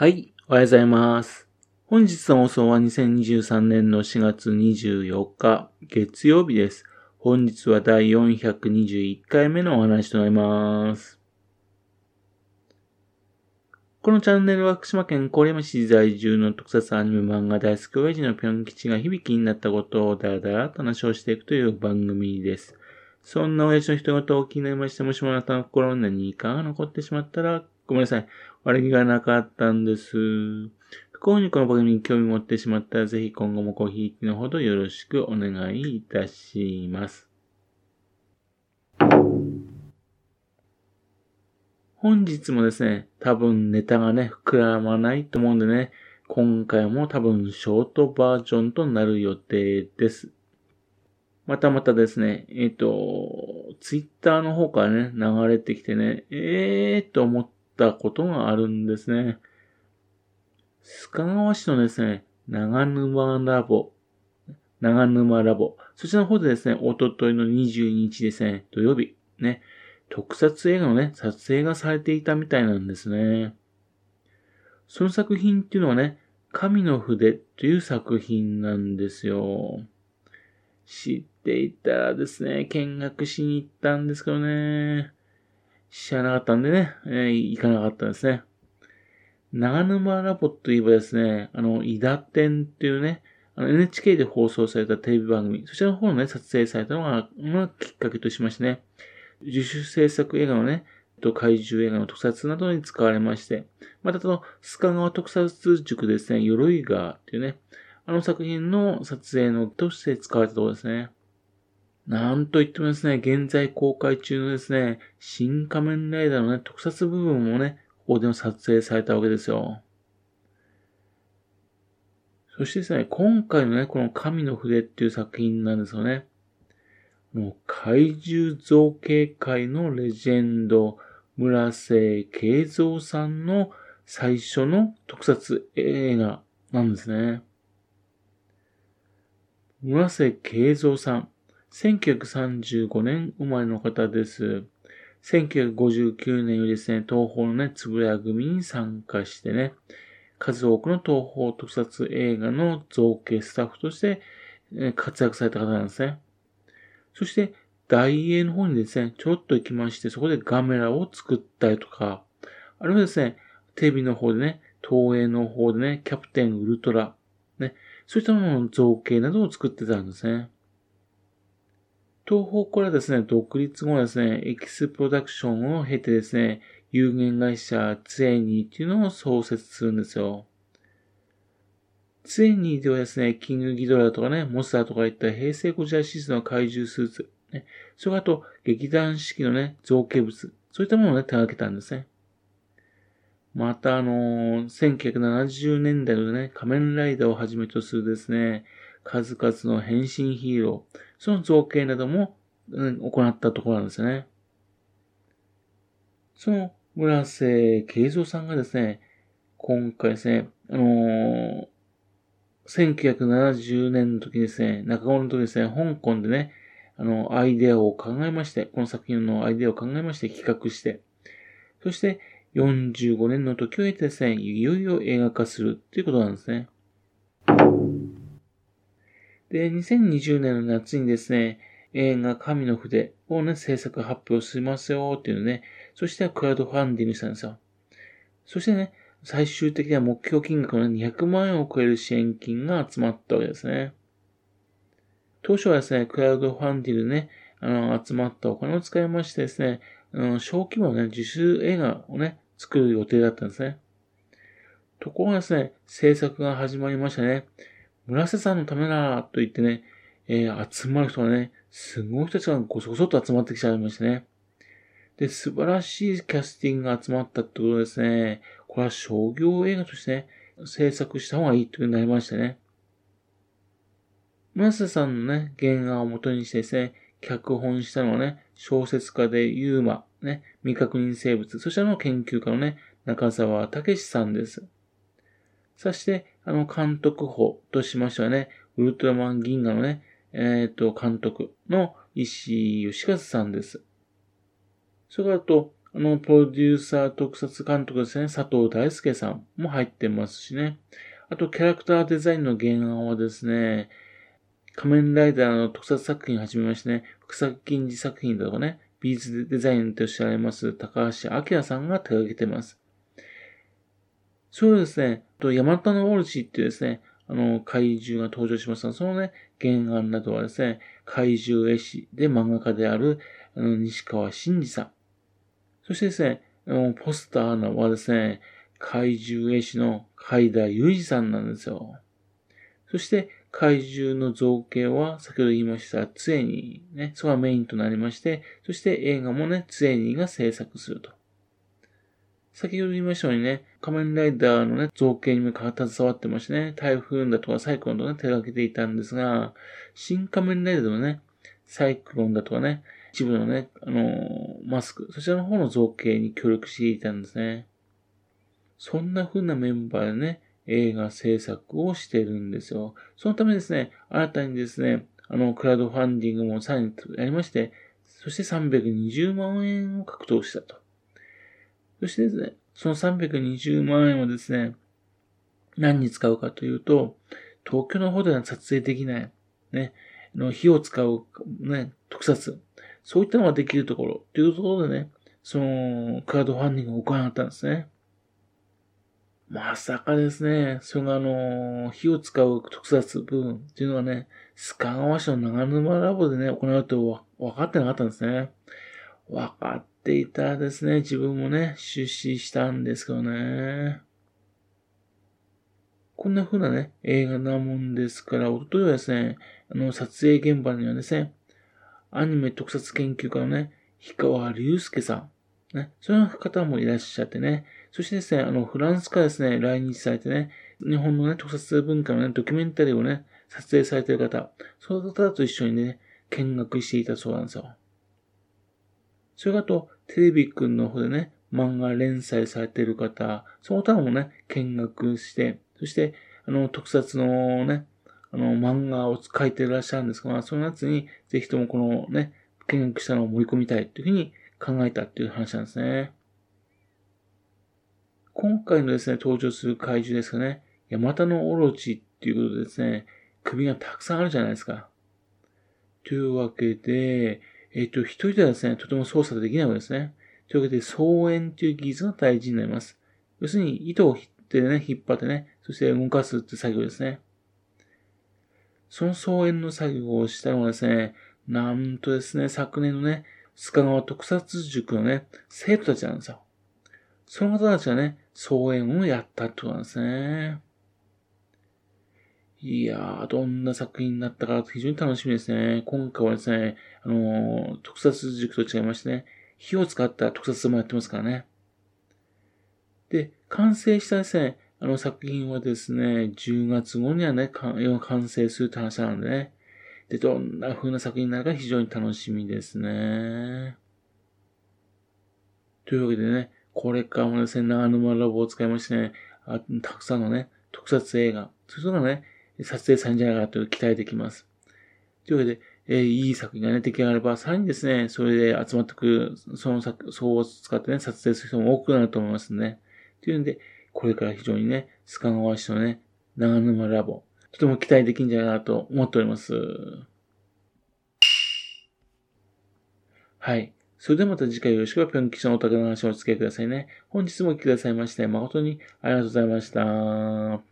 [0.00, 1.46] はい、おはようございます。
[1.84, 6.84] 本日の放送は2023年の4月24日、月曜日です。
[7.18, 11.20] 本日は第421回目のお話となります。
[14.00, 22.74] このチャンネルは福島県郡山市在住の特撮アニメ漫画大好き親父のぴょん吉が響きになったことをだらだらと話をしていくという番組です。
[23.22, 28.26] そんな親父の人事を気になりまして、もしもあなたの心に何かが残ってしまったら、ごめんなさい。
[28.62, 30.18] 悪気がなかったんです。
[31.12, 37.26] 不幸にこの番組に興味持ってしまったら、ぜひ今後もごひいきのほどよろしくお願いいたします。
[41.96, 45.90] 本日もですね、多分ネタがね、膨らまないと思うんでね、
[46.28, 50.32] 今回も多分ショートバージョンとなる予定です。
[51.46, 59.38] またまたですね、えっ、ー、と、ツイッターの方からね、流れてきてね、ええーと思ってたことがあるんですね。
[60.82, 63.92] 須賀川市のですね、長沼ラボ、
[64.80, 69.62] 長沼ラボ、そちらの方でですね、おとといの22日ですね、土曜日、ね、
[70.10, 73.54] 特撮映画のね、撮影がされていたみたいなんですね。
[74.88, 76.18] その作品っていうのはね、
[76.52, 79.80] 神の筆という作品なんですよ。
[80.84, 85.12] 知っていたらですね、見学しに行ったんですけどね、
[85.90, 88.42] 知らなかったんでね、えー、行かなかったですね。
[89.52, 93.22] 長沼ラボといえばですね、あの、伊田店っていうね、
[93.56, 98.82] あの NHK で放送されたテレビ番組、そちらの方のね、撮影されたのが、まあ、きっかけとしましてね、
[99.42, 100.84] 自主制作映画のね、
[101.20, 103.66] と怪獣映画の特撮などに使われまして、
[104.02, 107.58] またその、須賀川特撮塾ですね、鎧川っていうね、
[108.06, 111.10] あの作品の撮影のとして使われたところですね。
[112.10, 119.80] なんといってもですね、現在公開中のですね、新仮面ライダーのね、特撮部分もね、ここでも撮影されたわけですよ。
[122.56, 126.26] そしてですね、今回のね、この神の筆っていう作品なんですよね。
[127.32, 130.98] もう怪獣造形界のレジェンド、
[131.36, 133.70] 村瀬慶三さんの
[134.04, 136.42] 最初の特撮映画
[136.72, 137.42] なんですね。
[139.80, 141.28] 村瀬慶三さん、
[141.72, 144.64] 1935年生まれの方です。
[145.22, 149.74] 1959年よりですね、東宝のね、つぶや組に参加してね、
[150.38, 154.20] 数多くの東宝特撮映画の造形スタッフとして
[154.96, 156.18] 活躍された方なんですね。
[157.14, 157.54] そして、
[157.86, 162.24] 大英の方にですね、ちょっと行きまして、そこでガメラを作ったりとか、
[162.78, 163.36] あるいはですね、
[163.74, 167.14] テレビの方でね、東映の方でね、キャプテンウルトラ、
[167.58, 167.74] ね、
[168.06, 170.48] そういったものの造形などを作ってたんですね。
[172.30, 176.60] 東方からですね、独立後ですね、エキスプロダクションを経てですね、
[176.92, 180.46] 有限会社ツエニーっていうのを創設するんですよ。
[182.22, 192.06] ツエニーではですね、キングギドラとかね、モスターとかいった平成ゴジラシスの怪獣スーツ、ね、それあと劇団四季のね、造形物、そういったものをね、手掛けたんですね。
[193.56, 198.64] また、あのー、1970年代のね、仮面ライダーをはじめとするですね、
[199.04, 202.36] 数々の変身ヒーロー、その造形なども、
[202.70, 204.26] うん、行ったところなんですね。
[206.34, 209.00] その村瀬慶三さんがですね、
[209.56, 211.66] 今回ですね、あのー、
[212.66, 216.52] 1970年の時ですね、中頃の時ですね、香港でね、
[216.96, 221.00] あの、アイデアを考えまして、この作品のアイデアを考えまして企画して、
[221.82, 222.20] そして
[222.54, 226.68] 45年の時を経てですね、いよいよ映画化するっていうことなんですね。
[229.50, 231.58] で、2020年の夏にですね、
[231.92, 235.62] 映画神の筆をね、制作発表しますよっていうね、
[235.94, 237.58] そしてクラウドファンディングしたんですよ。
[238.46, 238.92] そしてね、
[239.24, 243.92] 最終的には目標金額の200万円を超える支援金が集まったわけですね。
[245.42, 247.28] 当初はですね、クラウドファンディングね、
[247.60, 249.80] あの、集まったお金を使いましてですね、
[250.12, 253.78] あの小規模のね、自主映画をね、作る予定だったんですね。
[255.00, 257.46] ところがですね、制作が始まりましたね。
[258.10, 259.84] 村瀬さんのためだと言ってね、
[260.26, 264.26] えー、集まる人がね、すごい人たちがごそごそと集まってきちゃいましたね。
[265.16, 268.42] で、素晴らしいキャスティングが集まったってことですね。
[268.66, 270.26] これは商業映画としてね、
[270.66, 272.58] 制作した方がいいってことになりましたね。
[274.54, 284.66] 村瀬さんのね、原画を元にしてですね、脚本したのはね、小説家でユーマ、ね、未確認生物、そしての研究家のね、中澤武さんです。
[285.80, 290.02] そして、あの、監督補としましてはね、ウルトラマン銀河のね、
[290.34, 293.82] えっ、ー、と、監督の石井義和さんです。
[295.08, 300.78] それからと、あの、プロデューサー特撮監督ですね、佐藤大輔さんも入ってますしね。
[301.30, 303.88] あと、キャラクターデザインの原案はですね、
[304.74, 312.79] 仮面ライダーの特撮作品をはじめましてね、福作金次作品だとかね、ビーズデザインとしてあります高橋明さんが手掛けてます。
[314.50, 323.20] そうですね、と、ヤマタノオルチっていうですね、あの、怪獣が登場しますが、そのね、原案などはですね、怪獣絵師で漫画家である、
[323.56, 324.90] あの、西川真二さん。
[325.84, 328.40] そしてですね、あの、ポスターはですね、
[328.78, 331.96] 怪獣絵師の海田裕二さんなんですよ。
[332.90, 341.10] そして、怪獣の造形は、先ほど言いました、ツエニー、ね、そこがメインとなりまして、そして映画もね、ツエニーが制作すると。
[342.60, 349.54] 先ほど言いましたようにね、仮面ライダーのね、造形にも携わってましてね、台風だとかサイクロンとかね、手掛けていたんですが、
[349.94, 351.22] 新仮面ライダーのね、
[351.66, 352.82] サイクロンだとかね、
[353.14, 354.14] 一部のね、あのー、
[354.66, 357.66] マスク、そちらの方の造形に協力していたんですね。
[358.76, 362.94] そんな風なメンバーでね、映画制作をしてるんですよ。
[363.16, 367.72] そのためですね、新たにですね、あの、クラウドファンディングもさらにやりまして、
[368.04, 370.79] そして320万円を獲得したと。
[372.00, 374.74] そしてですね、その320万円をですね、
[375.76, 377.16] 何に使うかというと、
[377.68, 379.30] 東京の方では撮影できない、
[379.72, 379.92] ね、
[380.34, 381.26] の火を使う、
[381.60, 382.60] ね、特撮、
[383.04, 385.10] そういったのができるところ、というころでね、
[385.42, 387.88] その、クラウドファンディングを行ったんですね。
[389.48, 398.52] まさかですね、そのあの、火を使う特撮部分っていうのはね、須賀川市の長沼ラボでね、行うと分かってなかったんですね。
[399.28, 404.00] 分かっていたですね、自分もね、出資したんですけどね。
[406.16, 409.36] こんな風なね、映画なもんですから、おとといはですね、
[409.70, 411.32] あの、撮影現場にはですね、
[412.10, 415.28] アニメ特撮研究家のね、氷川隆介さ
[415.74, 420.50] ん、ね、そういう方もいらっしゃってね、そしてですね、あの、フランスからですね、来日されてね、
[420.80, 426.00] 日本のね、特撮文化のね、ドキュメンタリーをね、撮影されている方、そういう方と一緒にね、
[426.30, 427.76] 見学していたそうなんですよ。
[429.40, 436.12] それがと、テレビくんの方でね、漫画連載されてる方、その他もね、見学して、そして、
[436.44, 437.86] あの、特撮のね、
[438.32, 442.34] あの、漫画を書いてらっしゃるんですが、そのやつに、ぜひともこのね、
[442.66, 446.12] 見学したのを盛り込みたいというふうに考えたっていう話なんですね。
[448.34, 453.06] 今回のですね、登場する怪獣ですかね、ヤマタノオロチっていうことでですね、
[453.42, 454.90] 首がたくさんあるじゃないですか。
[456.04, 457.40] というわけで、
[457.72, 460.14] えっ、ー、と、一人ではですね、とても操作できないわけですね。
[460.48, 462.98] というわけで、双円という技術が大事になります。
[463.40, 464.16] 要するに、糸を
[464.48, 467.20] 手でね、引っ張ってね、そして動かすって作業ですね。
[468.88, 471.14] その双円の作業をしたのはですね、
[471.46, 473.24] なんとですね、昨年のね、
[473.56, 476.40] 須賀川特撮塾のね、生徒たちなんですよ。
[477.26, 480.60] その方たちがね、総演をやったってことなんですね。
[482.62, 485.82] いやー、どんな作品になったか非常に楽しみですね。
[485.86, 489.24] 今回はですね、あのー、特撮塾と違いましてね、
[489.56, 491.46] 火を使った特撮もやってますからね。
[493.08, 499.52] で、完成したですね、あの作品はですね、10月後にはね、完成するって話なのでね。
[500.10, 503.78] で、どんな風な作品になるか非常に楽しみですね。
[505.86, 509.12] というわけでね、これからもですね、長沼ラボを使いましてね、
[509.46, 512.24] あたくさんのね、特撮映画、そういうのがね、
[512.64, 514.46] 撮影されるんじゃないかなと期待できます。
[515.26, 522.78] というわけで、え、いい作品がね、出来上がれば、さらにですね、それで集まってくる、その作、そうを使ってね、撮影する人も多くなると思いますね。
[523.22, 523.58] というんで、
[523.92, 526.00] これから非常にね、須賀川市のね、
[526.36, 529.52] 長沼ラボ、とても期待できるんじゃないかなと思っております。
[533.38, 533.72] はい。
[533.98, 536.88] それではまた次回よろしくぴょん吉のお宝の話をお付けくださいね。
[537.08, 540.69] 本日もお聞きくださいまして、誠にありがとうございました。